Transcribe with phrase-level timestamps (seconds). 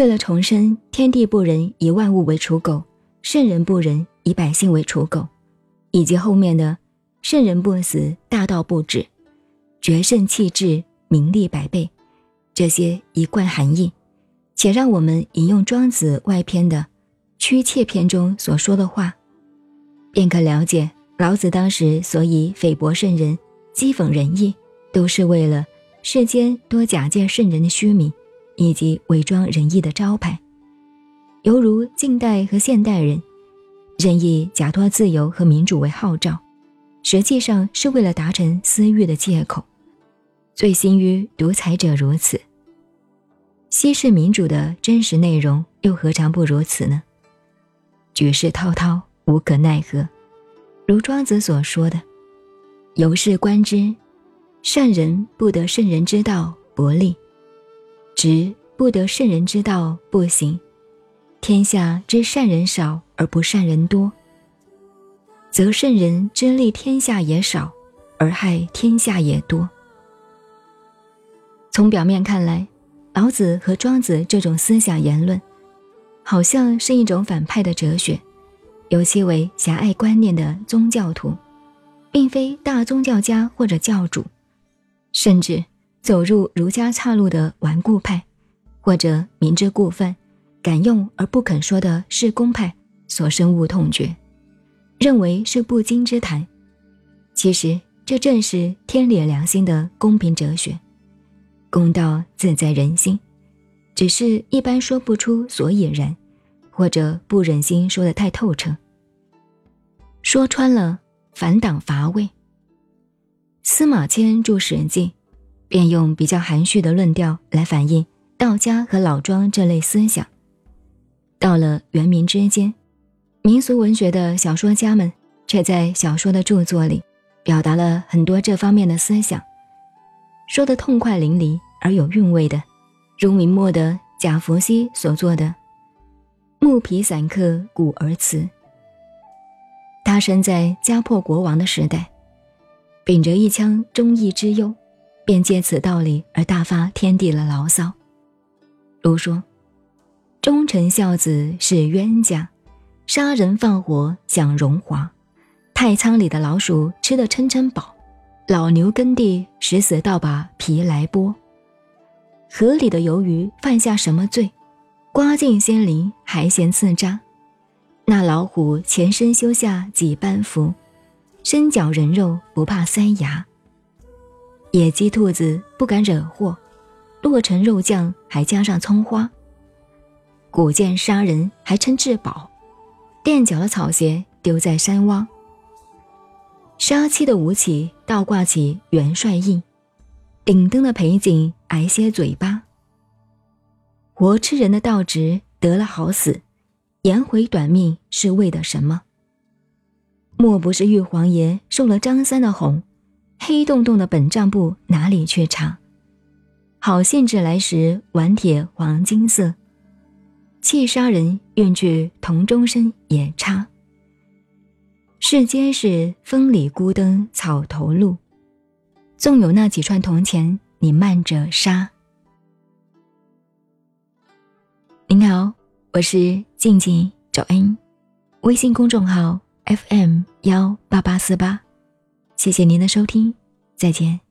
[0.00, 2.82] 为了重申天地不仁以万物为刍狗，
[3.20, 5.28] 圣人不仁以百姓为刍狗，
[5.90, 6.78] 以及后面的
[7.20, 9.04] 圣人不死，大道不止，
[9.82, 11.90] 绝圣气质，名利百倍，
[12.54, 13.92] 这些一贯含义，
[14.54, 16.78] 且让我们引用庄子外篇的
[17.36, 19.14] 《屈切篇》中所说的话，
[20.12, 23.38] 便可了解老子当时所以诽谤圣人、
[23.74, 24.54] 讥讽仁义，
[24.94, 25.66] 都是为了
[26.00, 28.10] 世间多假借圣人的虚名。
[28.60, 30.38] 以及伪装仁义的招牌，
[31.44, 33.20] 犹如近代和现代人，
[33.98, 36.38] 任意假托自由和民主为号召，
[37.02, 39.64] 实际上是为了达成私欲的借口。
[40.54, 42.38] 醉心于独裁者如此，
[43.70, 47.02] 西式民主的真实内容又何尝不如此呢？
[48.12, 50.06] 举世滔滔，无可奈何。
[50.86, 51.98] 如庄子所说的
[52.96, 53.94] ：“由是观之，
[54.62, 57.16] 善人不得圣人之道，薄利。”
[58.20, 60.60] 直不得圣人之道不行，
[61.40, 64.12] 天下之善人少而不善人多，
[65.50, 67.72] 则圣人之利天下也少，
[68.18, 69.66] 而害天下也多。
[71.70, 72.66] 从表面看来，
[73.14, 75.40] 老子和庄子这种思想言论，
[76.22, 78.20] 好像是一种反派的哲学，
[78.90, 81.34] 尤其为狭隘观念的宗教徒，
[82.12, 84.22] 并非大宗教家或者教主，
[85.10, 85.64] 甚至。
[86.02, 88.22] 走入儒家岔路的顽固派，
[88.80, 90.16] 或者明知故犯、
[90.62, 92.74] 敢用而不肯说的是公派
[93.06, 94.14] 所深恶痛绝，
[94.98, 96.46] 认为是不经之谈。
[97.34, 100.78] 其实这正是天理良心的公平哲学，
[101.68, 103.18] 公道自在人心，
[103.94, 106.16] 只是一般说不出所以然，
[106.70, 108.74] 或者不忍心说的太透彻。
[110.22, 110.98] 说穿了，
[111.34, 112.28] 反党乏味。
[113.62, 115.12] 司马迁著《史记》。
[115.70, 118.04] 便用比较含蓄的论调来反映
[118.36, 120.26] 道家和老庄这类思想。
[121.38, 122.74] 到了元明之间，
[123.42, 125.10] 民俗文学的小说家们
[125.46, 127.00] 却在小说的著作里
[127.44, 129.40] 表达了很多这方面的思想，
[130.48, 132.60] 说得痛快淋漓而有韵味的，
[133.20, 135.44] 如明末的贾福熙所做的
[136.58, 138.38] 《木皮散客古儿词》。
[140.04, 142.10] 他生在家破国亡的时代，
[143.04, 144.74] 秉着一腔忠义之忧。
[145.30, 147.92] 便借此道理而大发天地了牢骚，
[149.00, 149.40] 如说
[150.42, 152.48] ：“忠臣孝子是冤家，
[153.06, 155.08] 杀人放火享荣华。
[155.72, 157.94] 太仓里的老鼠吃得撑撑饱，
[158.48, 161.32] 老牛耕地食死倒把皮来剥。
[162.50, 164.50] 河里的鱿鱼犯下什么罪？
[165.12, 167.20] 刮尽仙鳞还嫌刺扎。
[168.04, 170.74] 那老虎前身修下几般福，
[171.44, 173.46] 身嚼人肉不怕塞牙。”
[174.72, 176.56] 野鸡、兔子不敢惹祸，
[177.20, 179.28] 剁成肉酱还加上葱花。
[180.50, 182.48] 古剑杀人还称至宝，
[183.24, 185.26] 垫脚的草鞋丢在山洼。
[186.78, 189.60] 杀妻的吴起倒挂起元帅印，
[190.44, 192.62] 顶灯的裴景挨些嘴巴。
[194.14, 196.42] 活吃人的道直得了好死，
[197.02, 199.02] 颜回短命是为的什么？
[200.36, 202.82] 莫不是玉皇爷受了张三的哄？
[203.42, 205.78] 黑洞洞的本账簿哪里去查？
[206.78, 209.54] 好兴致来时，顽铁黄金色。
[210.60, 213.66] 气杀人，愿去铜钟身也差。
[215.20, 218.14] 世间事，风里孤灯草头路。
[219.16, 221.90] 纵有那几串铜钱，你慢着杀。
[225.08, 225.52] 您好，
[225.94, 227.76] 我是静静找恩，
[228.42, 231.58] 微信公众号 FM 幺八八四八。
[232.40, 233.34] 谢谢您的收听，
[233.76, 234.29] 再见。